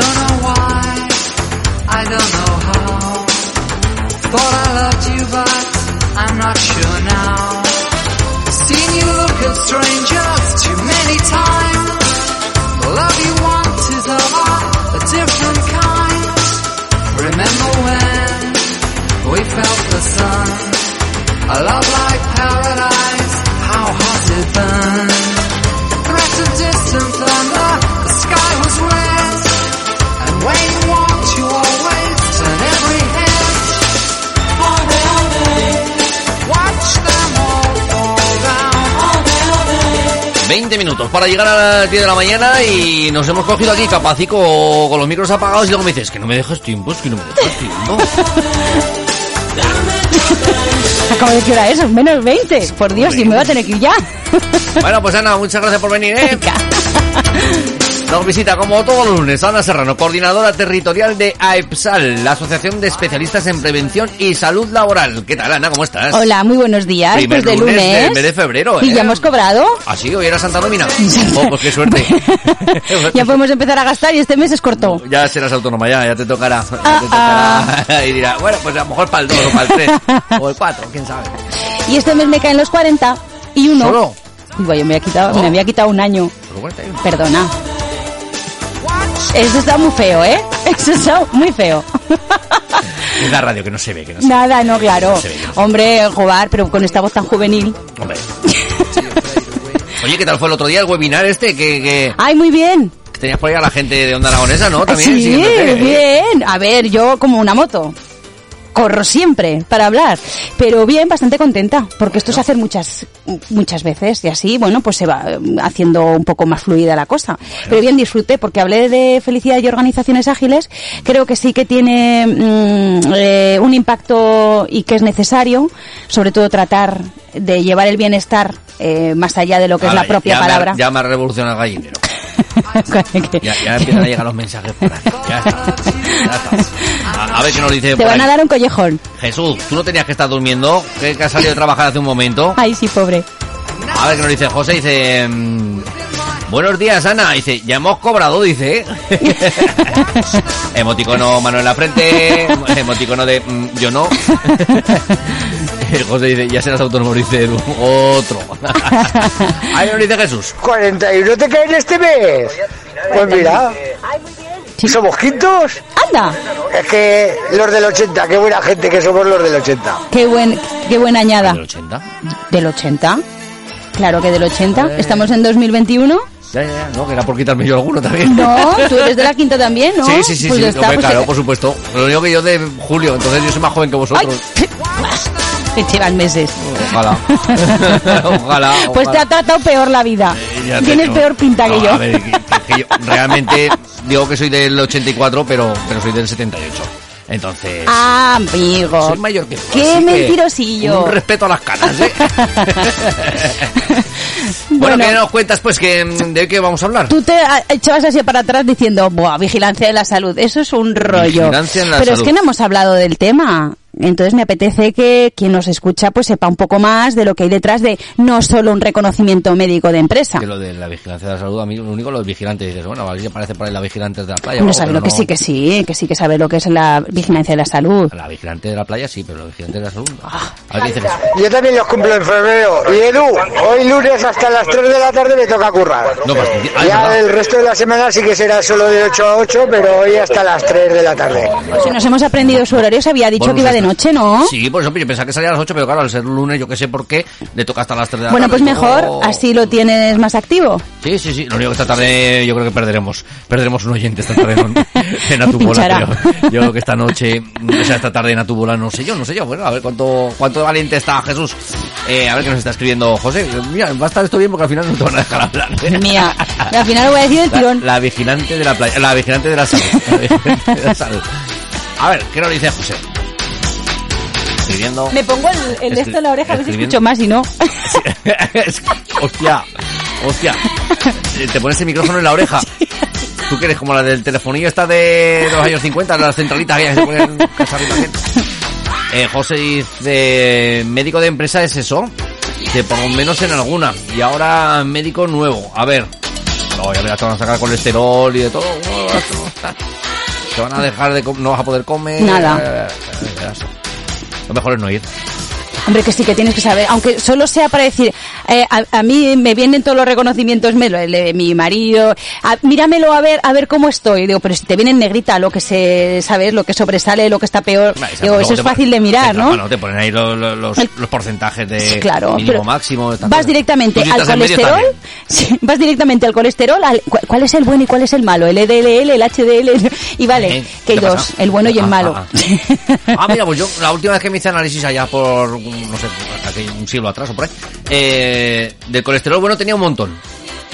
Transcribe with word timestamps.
Don't 0.00 0.14
know 0.14 0.34
why, 0.46 1.08
I 1.88 2.04
don't 2.04 2.30
know 2.36 2.54
how. 2.68 3.26
Thought 4.30 4.54
I 4.54 4.67
20 40.48 40.78
minutos 40.78 41.10
para 41.10 41.26
llegar 41.26 41.46
a 41.46 41.80
las 41.80 41.90
10 41.90 42.02
de 42.02 42.06
la 42.06 42.14
mañana 42.14 42.62
y 42.62 43.10
nos 43.10 43.28
hemos 43.28 43.44
cogido 43.44 43.72
aquí 43.72 43.86
capacico 43.86 44.88
con 44.88 44.98
los 44.98 45.06
micros 45.06 45.30
apagados 45.30 45.66
y 45.66 45.68
luego 45.68 45.84
me 45.84 45.92
dices 45.92 46.10
que 46.10 46.18
no 46.18 46.26
me 46.26 46.36
dejas 46.36 46.62
tiempo, 46.62 46.90
es 46.92 46.98
que 46.98 47.10
no 47.10 47.16
me 47.16 47.22
dejas 47.24 47.58
tiempo. 47.58 47.98
Acabo 51.12 51.30
de 51.30 51.36
decir 51.36 51.52
hora 51.52 51.68
es, 51.68 51.90
menos 51.90 52.24
20. 52.24 52.72
Por 52.78 52.94
Dios, 52.94 53.14
y 53.16 53.24
me 53.24 53.34
voy 53.34 53.44
a 53.44 53.44
tener 53.44 53.64
que 53.64 53.72
ir 53.72 53.78
ya. 53.78 53.94
Bueno, 54.80 55.02
pues 55.02 55.14
Ana, 55.14 55.36
muchas 55.36 55.60
gracias 55.60 55.80
por 55.80 55.90
venir, 55.90 56.16
¿eh? 56.16 56.38
Nos 58.10 58.24
visita 58.24 58.56
como 58.56 58.82
todos 58.84 59.06
los 59.06 59.20
lunes 59.20 59.44
Ana 59.44 59.62
Serrano, 59.62 59.94
coordinadora 59.94 60.50
territorial 60.54 61.18
de 61.18 61.36
AEPSAL, 61.38 62.24
la 62.24 62.32
Asociación 62.32 62.80
de 62.80 62.88
Especialistas 62.88 63.46
en 63.46 63.60
Prevención 63.60 64.08
y 64.18 64.34
Salud 64.34 64.66
Laboral. 64.70 65.24
¿Qué 65.26 65.36
tal, 65.36 65.52
Ana? 65.52 65.68
¿Cómo 65.68 65.84
estás? 65.84 66.14
Hola, 66.14 66.42
muy 66.42 66.56
buenos 66.56 66.86
días. 66.86 67.16
Primer 67.16 67.42
pues 67.42 67.52
de 67.54 67.60
lunes 67.60 67.76
lunes. 67.76 68.02
del 68.04 68.12
mes 68.14 68.22
de 68.22 68.32
febrero, 68.32 68.78
¿Y 68.82 68.90
¿eh? 68.90 68.94
ya 68.94 69.02
hemos 69.02 69.20
cobrado? 69.20 69.66
¿Ah, 69.84 69.94
sí? 69.94 70.14
¿Hoy 70.14 70.24
era 70.24 70.38
Santa 70.38 70.58
Nómina? 70.60 70.86
Oh, 71.36 71.48
pues 71.50 71.60
qué 71.60 71.70
suerte. 71.70 72.04
ya 73.14 73.24
podemos 73.26 73.50
empezar 73.50 73.78
a 73.78 73.84
gastar 73.84 74.14
y 74.14 74.20
este 74.20 74.36
mes 74.38 74.52
es 74.52 74.60
corto. 74.62 75.02
Ya 75.10 75.28
serás 75.28 75.52
autónoma, 75.52 75.86
ya, 75.88 76.06
ya 76.06 76.16
te 76.16 76.24
tocará. 76.24 76.64
Ya 76.70 76.78
Ah, 76.82 77.66
te 77.76 77.84
tocará. 77.84 78.06
Y 78.06 78.12
dirá, 78.12 78.38
bueno, 78.38 78.56
pues 78.62 78.74
a 78.74 78.78
lo 78.80 78.86
mejor 78.86 79.08
para 79.10 79.22
el 79.22 79.28
2 79.28 79.38
o 79.38 79.50
para 79.50 79.62
el 79.62 79.68
3 79.68 79.90
o 80.40 80.48
el 80.48 80.56
4, 80.56 80.88
quién 80.92 81.06
sabe. 81.06 81.24
Y 81.90 81.96
este 81.96 82.14
mes 82.14 82.26
me 82.26 82.40
caen 82.40 82.56
los 82.56 82.70
40 82.70 83.16
y 83.54 83.68
uno. 83.68 83.84
¿Solo? 83.84 84.14
Digo, 84.56 84.72
yo 84.74 84.84
me 84.86 84.94
había 84.96 85.04
quitado, 85.04 85.32
Oh. 85.38 85.40
me 85.42 85.48
había 85.48 85.64
quitado 85.64 85.88
un 85.90 86.00
año. 86.00 86.30
Solo 86.48 86.60
41. 86.62 87.00
Perdona. 87.02 87.48
Eso 89.34 89.58
está 89.58 89.78
muy 89.78 89.90
feo, 89.92 90.24
¿eh? 90.24 90.40
Eso 90.66 90.92
está 90.92 91.24
muy 91.32 91.52
feo. 91.52 91.84
Es 93.22 93.30
la 93.30 93.40
radio 93.40 93.64
que 93.64 93.70
no 93.70 93.78
se 93.78 93.92
ve, 93.94 94.04
que 94.04 94.14
no 94.14 94.20
se 94.20 94.26
ve. 94.26 94.34
Nada, 94.34 94.64
no, 94.64 94.78
claro. 94.78 95.10
No 95.10 95.20
se 95.20 95.28
ve, 95.28 95.34
no 95.34 95.40
se 95.40 95.46
ve. 95.48 95.52
Hombre, 95.62 96.08
jugar, 96.14 96.48
pero 96.50 96.70
con 96.70 96.84
esta 96.84 97.00
voz 97.00 97.12
tan 97.12 97.24
juvenil. 97.24 97.74
Hombre. 98.00 98.16
Oye, 100.04 100.16
¿qué 100.16 100.24
tal 100.24 100.38
fue 100.38 100.48
el 100.48 100.54
otro 100.54 100.66
día 100.66 100.80
el 100.80 100.86
webinar 100.86 101.24
este 101.26 101.56
que, 101.56 101.82
que, 101.82 102.14
¡Ay, 102.16 102.34
muy 102.34 102.50
bien! 102.50 102.92
tenías 103.18 103.38
por 103.38 103.50
ahí 103.50 103.56
a 103.56 103.60
la 103.60 103.70
gente 103.70 104.06
de 104.06 104.14
Onda 104.14 104.28
Aragonesa, 104.28 104.70
no? 104.70 104.86
También 104.86 105.18
sí, 105.18 105.36
bien. 105.80 106.44
A 106.46 106.56
ver, 106.58 106.88
yo 106.88 107.18
como 107.18 107.38
una 107.38 107.54
moto. 107.54 107.92
Corro 108.78 109.04
siempre 109.04 109.64
para 109.68 109.86
hablar, 109.86 110.18
pero 110.56 110.86
bien, 110.86 111.08
bastante 111.08 111.38
contenta, 111.38 111.86
porque 111.98 112.18
esto 112.18 112.32
se 112.32 112.40
hace 112.40 112.54
muchas 112.54 113.06
muchas 113.50 113.82
veces 113.82 114.24
y 114.24 114.28
así, 114.28 114.58
bueno, 114.58 114.80
pues 114.80 114.96
se 114.96 115.06
va 115.06 115.24
eh, 115.26 115.38
haciendo 115.60 116.04
un 116.04 116.24
poco 116.24 116.46
más 116.46 116.62
fluida 116.62 116.96
la 116.96 117.06
cosa. 117.06 117.38
Pero 117.68 117.80
bien 117.80 117.96
disfruté, 117.96 118.38
porque 118.38 118.60
hablé 118.60 118.88
de 118.88 119.20
felicidad 119.20 119.58
y 119.58 119.68
organizaciones 119.68 120.28
ágiles, 120.28 120.70
creo 121.02 121.26
que 121.26 121.36
sí 121.36 121.52
que 121.52 121.64
tiene 121.64 122.26
mm, 122.26 123.12
eh, 123.14 123.58
un 123.60 123.74
impacto 123.74 124.66
y 124.68 124.84
que 124.84 124.94
es 124.94 125.02
necesario, 125.02 125.70
sobre 126.06 126.32
todo 126.32 126.48
tratar 126.48 127.02
de 127.34 127.62
llevar 127.62 127.88
el 127.88 127.96
bienestar 127.96 128.54
eh, 128.78 129.14
más 129.16 129.36
allá 129.38 129.58
de 129.58 129.68
lo 129.68 129.78
que 129.78 129.86
es 129.86 129.94
la 129.94 130.04
propia 130.04 130.34
ya 130.34 130.40
me 130.40 130.46
palabra. 130.46 130.74
ya 130.76 130.90
me 130.90 131.00
ha 131.00 131.02
revolucionado 131.02 131.58
gallinero. 131.58 131.98
Que- 132.82 133.40
Ya, 133.42 133.54
ya 133.64 133.76
empiezan 133.76 134.02
a 134.02 134.06
llegar 134.06 134.24
los 134.26 134.34
mensajes 134.34 134.72
por 134.72 134.92
ahí. 134.92 135.00
Ya 135.28 135.38
está. 135.38 135.74
Ya 135.76 136.30
está. 136.30 137.20
A, 137.20 137.38
a 137.38 137.42
ver 137.42 137.52
qué 137.52 137.60
nos 137.60 137.70
dice 137.72 137.96
Te 137.96 138.04
van 138.04 138.14
ahí. 138.20 138.20
a 138.20 138.26
dar 138.26 138.40
un 138.40 138.48
collejón. 138.48 139.00
Jesús, 139.20 139.56
tú 139.68 139.74
no 139.74 139.84
tenías 139.84 140.04
que 140.04 140.12
estar 140.12 140.28
durmiendo, 140.28 140.84
que, 141.00 141.16
que 141.16 141.24
has 141.24 141.32
salido 141.32 141.50
de 141.50 141.56
trabajar 141.56 141.88
hace 141.88 141.98
un 141.98 142.04
momento. 142.04 142.54
Ay, 142.56 142.74
sí, 142.74 142.88
pobre. 142.88 143.22
A 143.98 144.06
ver 144.08 144.16
qué 144.16 144.22
nos 144.22 144.30
dice 144.30 144.46
José, 144.48 144.72
dice... 144.74 145.26
mm, 145.28 145.80
Buenos 146.50 146.78
días, 146.78 147.04
Ana. 147.04 147.32
Dice, 147.32 147.60
ya 147.60 147.76
hemos 147.76 147.98
cobrado, 147.98 148.40
dice. 148.40 148.82
emoticono 150.74 151.40
mano 151.42 151.58
en 151.58 151.64
la 151.64 151.74
frente. 151.74 152.46
Emoticono 152.76 153.26
de 153.26 153.40
mm, 153.40 153.76
yo 153.78 153.90
no. 153.90 154.08
José 156.08 156.26
dice, 156.26 156.48
ya 156.48 156.62
serás 156.62 156.80
autónomo, 156.80 157.14
dice 157.14 157.44
Edu. 157.44 157.56
Otro. 157.56 158.40
Ahí 159.74 159.88
nos 159.90 159.98
dice 160.00 160.16
Jesús. 160.16 160.54
41 160.60 161.36
te 161.36 161.48
caen 161.48 161.74
este 161.74 161.98
mes. 161.98 162.52
Pues 163.12 163.26
mira, 163.28 163.72
somos 164.86 165.16
quintos. 165.16 165.80
Anda, 166.06 166.32
Es 166.78 166.86
que 166.86 167.34
los 167.52 167.70
del 167.70 167.84
80, 167.84 168.28
qué 168.28 168.38
buena 168.38 168.60
gente 168.62 168.88
que 168.88 169.00
somos 169.00 169.26
los 169.26 169.42
del 169.42 169.54
80. 169.56 169.98
qué 170.10 170.26
buen, 170.26 170.58
qué 170.88 170.98
buena 170.98 171.20
añada. 171.20 171.52
¿Del 171.52 171.62
80? 171.62 172.02
¿Del 172.50 172.66
80? 172.66 173.18
Claro 173.96 174.22
que 174.22 174.30
del 174.30 174.44
80. 174.44 174.82
Eh. 174.82 174.96
Estamos 174.98 175.30
en 175.30 175.42
2021. 175.42 176.18
Ya, 176.52 176.62
ya, 176.62 176.68
ya. 176.68 176.90
No, 176.96 177.06
que 177.06 177.12
era 177.12 177.22
por 177.24 177.36
quitarme 177.36 177.66
yo 177.66 177.74
alguno 177.74 178.00
también. 178.00 178.34
No, 178.36 178.76
tú 178.88 178.96
eres 178.96 179.16
de 179.16 179.24
la 179.24 179.34
quinta 179.34 179.58
también, 179.58 179.94
¿no? 179.96 180.06
Sí, 180.06 180.22
sí, 180.22 180.36
sí, 180.36 180.48
Pues 180.48 180.60
sí. 180.60 180.66
está, 180.66 180.80
Hombre, 180.80 180.94
pues 180.96 181.06
claro, 181.06 181.26
por 181.26 181.36
supuesto. 181.36 181.74
Lo 181.94 182.04
único 182.04 182.22
que 182.22 182.30
yo 182.30 182.42
de 182.42 182.58
julio, 182.78 183.14
entonces 183.14 183.42
yo 183.42 183.52
soy 183.52 183.60
más 183.60 183.72
joven 183.72 183.90
que 183.90 183.96
¡Ay! 184.14 184.28
Llevan 185.86 186.16
meses. 186.16 186.50
Ojalá. 186.90 187.16
ojalá. 188.24 188.74
Pues 188.92 189.10
te 189.10 189.18
ha 189.18 189.26
tratado 189.26 189.58
peor 189.60 189.88
la 189.90 190.02
vida. 190.02 190.34
Eh, 190.64 190.80
Tienes 190.84 191.10
peor 191.10 191.34
pinta 191.34 191.66
No, 191.68 191.74
que 191.74 191.80
yo. 191.86 191.92
A 191.92 191.98
ver, 191.98 192.12
que, 192.22 192.30
que- 192.30 192.38
que 192.74 192.80
yo 192.80 192.86
realmente 193.06 193.70
digo 194.06 194.28
que 194.28 194.36
soy 194.36 194.48
del 194.50 194.78
84, 194.78 195.44
pero, 195.46 195.72
pero 195.88 196.00
soy 196.00 196.12
del 196.12 196.28
78. 196.28 196.82
Entonces, 197.30 197.84
Ah, 197.86 198.36
amigo. 198.36 199.08
soy 199.08 199.18
mayor 199.18 199.46
que 199.46 199.56
tú. 199.56 199.62
Qué 199.74 200.00
mentirosillo. 200.00 201.04
Un 201.04 201.10
respeto 201.12 201.44
a 201.44 201.48
las 201.50 201.60
canas, 201.60 202.00
¿eh? 202.00 202.10
bueno, 204.70 204.96
Bueno. 204.96 205.04
¿qué 205.06 205.12
nos 205.12 205.30
cuentas, 205.30 205.60
pues, 205.60 205.78
que, 205.78 206.04
de 206.04 206.48
qué 206.48 206.58
vamos 206.60 206.82
a 206.82 206.86
hablar? 206.86 207.08
Tú 207.08 207.20
te 207.22 207.34
ah, 207.36 207.62
echabas 207.68 208.04
así 208.04 208.22
para 208.22 208.40
atrás 208.40 208.64
diciendo, 208.64 209.10
Buah, 209.10 209.36
vigilancia 209.38 209.86
de 209.88 209.92
la 209.92 210.04
salud, 210.06 210.38
eso 210.38 210.60
es 210.60 210.72
un 210.72 210.94
rollo. 210.94 211.42
Vigilancia 211.42 211.82
en 211.82 211.90
la 211.90 211.98
Pero 211.98 212.12
salud. 212.12 212.20
es 212.22 212.26
que 212.26 212.32
no 212.32 212.40
hemos 212.40 212.60
hablado 212.62 212.94
del 212.94 213.18
tema. 213.18 213.74
Entonces 214.00 214.34
me 214.34 214.42
apetece 214.42 214.92
que 214.92 215.32
quien 215.34 215.52
nos 215.52 215.68
escucha 215.68 216.10
pues 216.10 216.26
sepa 216.26 216.48
un 216.48 216.56
poco 216.56 216.78
más 216.78 217.14
de 217.14 217.24
lo 217.24 217.34
que 217.34 217.44
hay 217.44 217.48
detrás 217.48 217.82
de 217.82 217.98
no 218.16 218.42
solo 218.42 218.72
un 218.72 218.80
reconocimiento 218.80 219.54
médico 219.56 219.90
de 219.92 219.98
empresa. 219.98 220.38
Que 220.38 220.46
lo 220.46 220.58
de 220.58 220.72
la 220.72 220.88
vigilancia 220.88 221.28
de 221.28 221.34
la 221.34 221.40
salud, 221.40 221.60
a 221.60 221.66
mí 221.66 221.76
lo 221.76 221.84
único 221.90 222.10
los 222.10 222.24
vigilantes, 222.24 222.68
dices, 222.68 222.86
bueno, 222.86 223.08
a 223.08 223.12
ver 223.12 223.20
si 223.20 223.26
aparece 223.26 223.54
por 223.54 223.66
ahí 223.66 223.72
la 223.72 223.80
vigilante 223.80 224.22
de 224.22 224.28
la 224.28 224.36
playa. 224.36 224.62
No 224.62 224.72
sabe 224.72 224.92
lo 224.92 225.02
que 225.02 225.10
sí, 225.10 225.26
que 225.26 225.36
sí, 225.36 225.84
que 225.86 225.94
sí 225.94 226.06
que 226.06 226.14
sabe 226.14 226.38
lo 226.38 226.48
que 226.48 226.56
es 226.56 226.66
la 226.66 227.04
vigilancia 227.08 227.52
de 227.52 227.56
la 227.56 227.64
salud. 227.64 228.12
La 228.14 228.28
vigilante 228.28 228.68
de 228.68 228.76
la 228.76 228.84
playa 228.84 229.08
sí, 229.08 229.24
pero 229.24 229.40
la 229.40 229.44
vigilante 229.46 229.78
de 229.78 229.84
la 229.84 229.90
salud 229.90 230.08
no. 230.10 230.16
Ah. 230.22 230.54
A 230.70 230.84
ver. 230.84 231.02
Yo 231.36 231.50
también 231.50 231.76
los 231.76 231.86
cumplo 231.86 232.14
en 232.14 232.22
febrero. 232.22 232.82
Y 232.92 232.98
Edu, 232.98 233.24
hoy 233.68 233.88
lunes 233.88 234.22
hasta 234.22 234.50
las 234.50 234.66
3 234.66 234.82
de 234.82 234.98
la 234.98 235.12
tarde 235.12 235.36
me 235.36 235.46
toca 235.46 235.70
currar. 235.70 236.16
No, 236.26 236.34
pues, 236.34 236.48
es 236.48 236.86
Ya 236.86 237.18
el 237.18 237.28
resto 237.30 237.56
de 237.56 237.64
la 237.64 237.74
semana 237.74 238.10
sí 238.12 238.22
que 238.22 238.36
será 238.36 238.62
solo 238.62 238.88
de 238.88 239.04
8 239.04 239.24
a 239.24 239.36
8, 239.38 239.66
pero 239.70 240.00
hoy 240.00 240.16
hasta 240.16 240.44
las 240.44 240.64
3 240.64 240.92
de 240.92 241.02
la 241.02 241.14
tarde. 241.14 241.50
Si 241.82 241.90
nos 241.90 242.04
hemos 242.04 242.22
aprendido 242.22 242.64
su 242.66 242.76
horario, 242.76 243.00
se 243.00 243.10
había 243.10 243.30
dicho 243.30 243.46
Bueno, 243.46 243.54
que 243.54 243.60
iba 243.60 243.70
pues 243.70 243.82
de. 243.82 243.87
Noche, 243.88 244.12
¿no? 244.12 244.46
Sí, 244.48 244.68
por 244.70 244.82
eso 244.82 244.92
yo 244.92 245.06
pensaba 245.06 245.26
que 245.26 245.32
salía 245.32 245.48
a 245.50 245.52
las 245.52 245.60
8, 245.60 245.74
pero 245.74 245.86
claro, 245.86 246.00
al 246.02 246.10
ser 246.10 246.24
lunes, 246.24 246.58
yo 246.60 246.66
que 246.68 246.76
sé 246.76 246.88
por 246.88 247.06
qué, 247.06 247.24
le 247.54 247.64
toca 247.64 247.80
hasta 247.82 247.94
las 247.94 248.08
3 248.08 248.20
de 248.20 248.24
la 248.26 248.30
Bueno, 248.32 248.46
tarde. 248.46 248.58
pues 248.64 248.74
mejor, 248.74 249.20
así 249.24 249.52
lo 249.54 249.66
tienes 249.68 250.18
más 250.18 250.34
activo. 250.34 250.80
Sí, 251.02 251.18
sí, 251.18 251.32
sí. 251.34 251.44
Lo 251.46 251.56
único 251.56 251.70
que 251.70 251.74
esta 251.82 251.86
tarde 251.86 252.46
yo 252.46 252.54
creo 252.54 252.66
que 252.66 252.72
perderemos. 252.72 253.24
Perderemos 253.48 253.84
un 253.84 253.92
oyente 253.92 254.20
esta 254.20 254.34
tarde 254.34 254.52
en, 254.60 254.74
en 255.32 255.42
Atubola, 255.42 255.86
creo. 256.22 256.50
Yo 256.50 256.60
creo 256.60 256.72
que 256.72 256.78
esta 256.80 256.94
noche, 256.96 257.42
o 257.66 257.84
sea, 257.84 257.96
esta 257.96 258.12
tarde 258.12 258.32
en 258.32 258.38
Atubola, 258.40 258.76
no 258.76 258.90
sé 258.90 259.04
yo, 259.04 259.14
no 259.14 259.24
sé 259.24 259.34
yo. 259.34 259.46
Bueno, 259.46 259.64
a 259.64 259.70
ver 259.70 259.82
cuánto, 259.82 260.28
cuánto 260.38 260.62
valiente 260.62 260.96
está 260.96 261.22
Jesús. 261.22 261.54
Eh, 262.08 262.28
a 262.28 262.34
ver 262.34 262.44
qué 262.44 262.50
nos 262.50 262.58
está 262.58 262.70
escribiendo 262.70 263.16
José. 263.16 263.46
Mira, 263.72 263.92
va 263.94 264.06
a 264.06 264.08
estar 264.08 264.24
esto 264.24 264.38
bien 264.38 264.50
porque 264.50 264.64
al 264.64 264.68
final 264.70 264.86
no 264.90 264.94
te 264.96 265.04
van 265.04 265.14
a 265.14 265.18
dejar 265.18 265.40
hablar. 265.42 265.68
¿eh? 265.82 265.98
Mía, 265.98 266.34
al 266.72 266.84
final 266.86 267.04
lo 267.06 267.10
voy 267.12 267.20
a 267.20 267.22
decir 267.24 267.38
el 267.40 267.50
La, 267.50 267.58
tirón. 267.58 267.86
la 267.86 267.98
vigilante 268.00 268.58
de 268.58 268.64
la 268.64 268.74
playa, 268.74 268.98
la 268.98 269.14
vigilante 269.14 269.48
de 269.48 269.56
la 269.56 269.66
salud. 269.66 269.84
La 270.10 270.16
vigilante 270.18 270.74
de 270.74 270.84
la 270.84 270.94
salud. 270.94 271.20
A 272.00 272.10
ver, 272.10 272.22
¿qué 272.32 272.40
nos 272.40 272.50
dice 272.50 272.70
José? 272.70 272.94
Escribiendo. 274.68 275.10
Me 275.12 275.24
pongo 275.24 275.48
el, 275.48 275.92
el 275.92 275.98
esto 275.98 276.18
en 276.18 276.22
la 276.22 276.32
oreja, 276.32 276.52
a 276.52 276.56
ver 276.56 276.64
si 276.66 276.72
escucho 276.72 277.00
más 277.00 277.18
y 277.18 277.26
no. 277.26 277.42
Hostia, 279.22 279.64
hostia. 280.26 280.54
Te 281.52 281.60
pones 281.60 281.80
el 281.80 281.86
micrófono 281.86 282.18
en 282.18 282.24
la 282.24 282.32
oreja. 282.32 282.60
¿Tú 283.48 283.58
que 283.58 283.64
eres 283.64 283.78
como 283.78 283.94
la 283.94 284.02
del 284.02 284.22
telefonillo 284.22 284.68
esta 284.68 284.86
de 284.86 285.48
los 285.50 285.64
años 285.64 285.80
50, 285.80 286.18
las 286.18 286.36
centralitas 286.36 286.78
que 286.78 286.94
se 286.94 287.02
ponen? 287.02 287.38
Eh, 289.10 289.26
José 289.32 289.54
dice, 289.54 290.82
médico 290.86 291.18
de 291.18 291.28
empresa 291.28 291.62
es 291.62 291.74
eso, 291.76 292.04
que 292.74 292.84
por 292.84 292.98
lo 292.98 293.08
menos 293.08 293.40
en 293.40 293.52
alguna. 293.52 293.94
Y 294.14 294.20
ahora 294.20 294.84
médico 294.84 295.26
nuevo. 295.26 295.72
A 295.74 295.86
ver. 295.86 296.04
No, 296.76 296.92
ya 296.92 297.00
verás, 297.00 297.18
te 297.18 297.24
van 297.24 297.34
a 297.34 297.38
sacar 297.38 297.58
colesterol 297.58 298.36
y 298.36 298.40
de 298.40 298.50
todo. 298.50 298.66
Te 300.54 300.60
van 300.60 300.74
a 300.74 300.82
dejar 300.82 301.14
de 301.14 301.22
no 301.22 301.52
vas 301.52 301.60
a 301.60 301.64
poder 301.64 301.84
comer. 301.84 302.20
Nada. 302.20 302.58
Eh, 302.60 302.86
eh. 302.86 303.87
Lo 304.48 304.54
mejor 304.54 304.72
es 304.74 304.80
no 304.80 304.90
ir. 304.90 305.02
Hombre, 305.88 306.02
que 306.02 306.12
sí 306.12 306.22
que 306.22 306.34
tienes 306.34 306.54
que 306.54 306.60
saber, 306.60 306.84
aunque 306.90 307.18
solo 307.18 307.46
sea 307.46 307.70
para 307.70 307.84
decir, 307.84 308.12
eh, 308.46 308.64
a, 308.68 308.82
a 308.98 309.02
mí 309.02 309.36
me 309.38 309.54
vienen 309.54 309.82
todos 309.82 309.96
los 309.96 310.04
reconocimientos, 310.04 310.74
me 310.74 310.90
lo- 310.90 310.98
el 310.98 311.10
de 311.12 311.32
mi 311.32 311.54
marido, 311.54 312.14
a- 312.42 312.58
míramelo 312.60 313.10
a 313.12 313.22
ver, 313.22 313.40
a 313.42 313.54
ver 313.54 313.66
cómo 313.66 313.88
estoy. 313.88 314.26
Digo, 314.26 314.38
pero 314.38 314.54
si 314.54 314.66
te 314.66 314.76
viene 314.76 314.90
en 314.90 314.98
negrita 314.98 315.38
lo 315.38 315.50
que 315.50 315.60
se, 315.60 316.20
sabes, 316.20 316.52
lo 316.52 316.64
que 316.64 316.74
sobresale, 316.74 317.30
lo 317.30 317.38
que 317.38 317.46
está 317.46 317.62
peor, 317.62 317.94
digo, 318.20 318.38
eso 318.38 318.52
es 318.52 318.60
fácil 318.60 318.90
de 318.90 319.00
mirar, 319.00 319.32
te- 319.32 319.38
¿no? 319.38 319.48
Bueno, 319.48 319.66
te 319.68 319.78
ponen 319.78 319.96
ahí 319.96 320.10
los, 320.10 320.36
los, 320.36 320.76
El- 320.76 320.90
los 320.98 321.08
porcentajes 321.08 321.66
de 321.66 321.98
Claro, 322.00 322.32
mínimo 322.34 322.48
pero 322.52 322.64
máximo. 322.64 323.14
vas 323.26 323.46
directamente 323.46 324.02
al 324.02 324.26
colesterol, 324.26 324.82
sí, 325.26 325.58
vas 325.62 325.78
directamente 325.78 326.26
al 326.26 326.34
colesterol, 326.34 326.84
al, 326.84 327.00
cu- 327.08 327.18
¿cuál 327.26 327.44
es 327.44 327.54
el 327.54 327.64
bueno 327.64 327.84
y 327.84 327.86
cuál 327.86 328.02
es 328.02 328.12
el 328.12 328.22
malo? 328.22 328.46
El 328.46 328.58
EDLL, 328.58 329.08
el 329.10 329.22
HDL, 329.22 329.90
y 330.18 330.26
vale, 330.26 330.58
¿Eh? 330.58 330.64
que 330.86 330.92
hay 330.92 330.98
¿Qué 330.98 331.06
dos, 331.06 331.14
pasa? 331.14 331.42
el 331.42 331.50
bueno 331.50 331.70
y 331.70 331.78
el 331.78 331.84
Ah, 331.84 331.88
malo. 331.88 332.14
ah, 332.14 332.26
ah. 333.06 333.16
Ah, 333.20 333.26
mira, 333.28 333.46
pues 333.46 333.58
yo 333.58 333.66
la 333.80 333.90
última 333.92 334.12
vez 334.12 334.20
que 334.22 334.28
me 334.28 334.36
hice 334.36 334.50
análisis 334.50 334.84
allá 334.84 335.06
por, 335.06 335.58
no 335.86 335.96
sé, 335.98 336.06
hace 336.46 336.66
un 336.70 336.86
siglo 336.88 337.08
atrás 337.08 337.30
o 337.30 337.34
por 337.34 337.44
ahí, 337.44 337.50
eh, 337.90 338.74
del 338.88 339.02
colesterol 339.02 339.40
bueno 339.40 339.56
tenía 339.56 339.74
un 339.74 339.80
montón. 339.80 340.14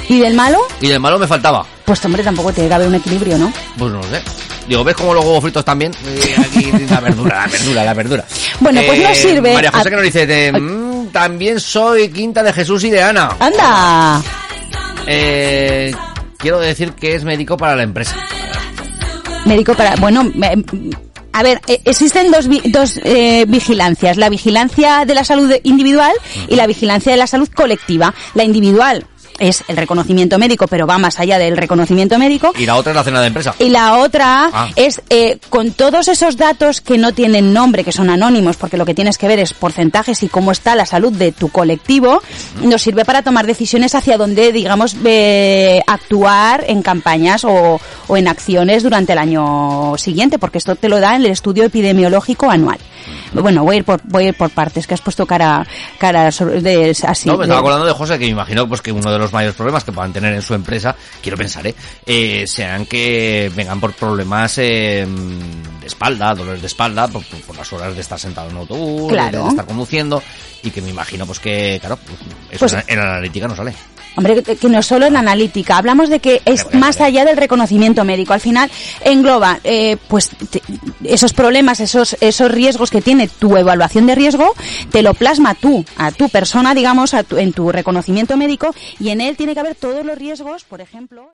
¿Y 0.08 0.18
del 0.20 0.34
malo? 0.34 0.58
Y 0.82 0.88
del 0.88 1.00
malo 1.00 1.18
me 1.18 1.26
faltaba. 1.26 1.64
Pues 1.84 2.04
hombre, 2.04 2.22
tampoco 2.22 2.52
tiene 2.52 2.68
que 2.68 2.74
haber 2.74 2.88
un 2.88 2.94
equilibrio, 2.96 3.38
¿no? 3.38 3.52
Pues 3.78 3.90
no 3.92 3.98
lo 3.98 4.04
sé. 4.08 4.20
Digo, 4.68 4.84
¿ves 4.84 4.94
cómo 4.96 5.14
los 5.14 5.24
huevos 5.24 5.42
fritos 5.42 5.64
también? 5.64 5.92
Eh, 6.06 6.34
aquí 6.40 6.72
la 6.90 7.00
verdura, 7.00 7.40
la 7.46 7.46
verdura, 7.52 7.84
la 7.84 7.94
verdura. 7.94 8.24
Bueno, 8.60 8.80
pues 8.86 9.00
no 9.02 9.08
Eh, 9.08 9.14
sirve 9.14 9.54
María 9.54 9.70
José 9.70 9.88
a- 9.88 9.90
que 9.90 9.96
nos 9.96 10.04
dice, 10.04 10.26
de, 10.26 10.52
"Mm, 10.52 11.08
también 11.08 11.58
soy 11.60 12.08
quinta 12.10 12.42
de 12.42 12.52
Jesús 12.52 12.84
y 12.84 12.90
de 12.90 13.02
Ana. 13.02 13.30
¡Anda! 13.38 14.22
Eh, 15.06 15.94
quiero 16.38 16.60
decir 16.60 16.92
que 16.92 17.14
es 17.14 17.24
médico 17.24 17.56
para 17.56 17.76
la 17.76 17.82
empresa. 17.82 18.16
médico 19.46 19.74
para 19.74 19.94
bueno 19.96 20.24
me- 20.34 20.54
a 21.34 21.42
ver 21.42 21.60
eh, 21.66 21.80
existen 21.84 22.30
dos 22.30 22.48
dos 22.66 22.98
eh, 23.02 23.44
vigilancias. 23.46 24.16
La 24.16 24.30
vigilancia 24.30 25.04
de 25.04 25.14
la 25.14 25.24
salud 25.24 25.52
individual 25.64 26.12
y 26.48 26.54
la 26.54 26.66
vigilancia 26.66 27.12
de 27.12 27.18
la 27.18 27.26
salud 27.26 27.48
colectiva. 27.52 28.14
La 28.34 28.44
individual 28.44 29.04
es 29.38 29.64
el 29.68 29.76
reconocimiento 29.76 30.38
médico 30.38 30.66
pero 30.66 30.86
va 30.86 30.98
más 30.98 31.18
allá 31.20 31.38
del 31.38 31.56
reconocimiento 31.56 32.18
médico 32.18 32.52
Y 32.58 32.66
la 32.66 32.76
otra 32.76 32.92
es 32.92 32.96
la 32.96 33.04
cena 33.04 33.20
de 33.20 33.26
empresa. 33.28 33.54
y 33.58 33.68
la 33.68 33.98
otra 33.98 34.50
Ah. 34.52 34.68
es 34.76 35.00
eh, 35.10 35.38
con 35.50 35.72
todos 35.72 36.08
esos 36.08 36.36
datos 36.36 36.80
que 36.80 36.98
no 36.98 37.12
tienen 37.12 37.52
nombre, 37.52 37.84
que 37.84 37.92
son 37.92 38.10
anónimos, 38.10 38.56
porque 38.56 38.76
lo 38.76 38.84
que 38.86 38.94
tienes 38.94 39.18
que 39.18 39.26
ver 39.28 39.38
es 39.38 39.52
porcentajes 39.54 40.22
y 40.22 40.28
cómo 40.28 40.52
está 40.52 40.74
la 40.76 40.86
salud 40.86 41.12
de 41.12 41.32
tu 41.32 41.48
colectivo, 41.48 42.22
nos 42.62 42.82
sirve 42.82 43.04
para 43.04 43.22
tomar 43.22 43.46
decisiones 43.46 43.94
hacia 43.94 44.16
dónde, 44.18 44.52
digamos, 44.52 44.96
eh, 45.04 45.80
actuar 45.86 46.64
en 46.68 46.82
campañas 46.82 47.44
o, 47.44 47.80
o 48.08 48.16
en 48.16 48.28
acciones 48.28 48.82
durante 48.82 49.12
el 49.12 49.18
año 49.18 49.94
siguiente, 49.98 50.38
porque 50.38 50.58
esto 50.58 50.76
te 50.76 50.88
lo 50.88 51.00
da 51.00 51.16
en 51.16 51.24
el 51.24 51.30
estudio 51.30 51.64
epidemiológico 51.64 52.50
anual. 52.50 52.78
Bueno, 53.32 53.64
voy 53.64 53.76
a 53.76 53.78
ir 53.78 53.84
por, 53.84 54.00
voy 54.04 54.24
a 54.24 54.28
ir 54.28 54.34
por 54.34 54.50
partes, 54.50 54.86
que 54.86 54.94
has 54.94 55.00
puesto 55.00 55.26
cara, 55.26 55.66
cara 55.98 56.30
sobre- 56.30 56.60
de, 56.60 56.96
así. 57.06 57.28
No, 57.28 57.36
me 57.36 57.44
estaba 57.44 57.60
acordando 57.60 57.86
de 57.86 57.92
José, 57.92 58.18
que 58.18 58.24
me 58.26 58.32
imagino 58.32 58.68
pues 58.68 58.80
que 58.80 58.92
uno 58.92 59.10
de 59.10 59.18
los 59.18 59.32
mayores 59.32 59.56
problemas 59.56 59.84
que 59.84 59.92
puedan 59.92 60.12
tener 60.12 60.32
en 60.34 60.42
su 60.42 60.54
empresa, 60.54 60.94
quiero 61.22 61.36
pensar, 61.36 61.66
¿eh? 61.66 61.74
eh 62.06 62.44
sean 62.46 62.86
que 62.86 63.50
vengan 63.54 63.80
por 63.80 63.92
problemas 63.92 64.58
eh, 64.58 65.06
de 65.84 65.88
espalda, 65.88 66.34
dolores 66.34 66.60
de 66.62 66.66
espalda, 66.66 67.06
por, 67.08 67.24
por- 67.26 67.40
por 67.42 67.56
las 67.56 67.72
horas 67.72 67.94
de 67.94 68.00
estar 68.00 68.18
sentado 68.18 68.50
en 68.50 68.56
autobús, 68.56 69.12
Claro. 69.12 69.44
de, 69.44 69.48
estar 69.50 69.66
conduciendo, 69.66 70.22
y 70.62 70.70
que 70.70 70.80
me 70.80 70.90
imagino 70.90 71.26
pues 71.26 71.38
que, 71.40 71.78
claro, 71.80 71.98
eso 72.50 72.58
Pues- 72.60 72.72
en, 72.72 72.82
en 72.88 72.96
la 72.98 73.04
analítica 73.16 73.46
no 73.46 73.54
sale. 73.54 73.74
Hombre, 74.16 74.44
que 74.44 74.54
que 74.54 74.68
no 74.68 74.80
solo 74.80 75.06
en 75.06 75.16
analítica, 75.16 75.76
hablamos 75.76 76.08
de 76.08 76.20
que 76.20 76.40
es 76.44 76.72
más 76.72 77.00
allá 77.00 77.24
del 77.24 77.36
reconocimiento 77.36 78.04
médico. 78.04 78.32
Al 78.32 78.38
final 78.40 78.70
engloba 79.04 79.58
eh, 79.64 79.96
pues 80.06 80.30
te- 80.52 80.62
esos 81.02 81.32
problemas, 81.32 81.80
esos 81.80 82.16
esos 82.20 82.48
riesgos 82.48 82.92
que 82.92 83.02
tiene 83.02 83.26
tu 83.26 83.56
evaluación 83.56 84.06
de 84.06 84.14
riesgo, 84.14 84.54
te 84.92 85.02
lo 85.02 85.14
plasma 85.14 85.54
tú, 85.56 85.84
a 85.96 86.12
tu 86.12 86.28
persona, 86.28 86.76
digamos, 86.76 87.12
a 87.12 87.24
tu- 87.24 87.38
en 87.38 87.52
tu 87.52 87.72
reconocimiento 87.72 88.36
médico 88.36 88.72
y 89.00 89.08
en 89.10 89.20
él 89.20 89.36
tiene 89.36 89.52
que 89.52 89.58
haber 89.60 89.74
todos 89.74 90.06
los 90.06 90.16
riesgos, 90.16 90.62
por 90.62 90.80
ejemplo. 90.80 91.33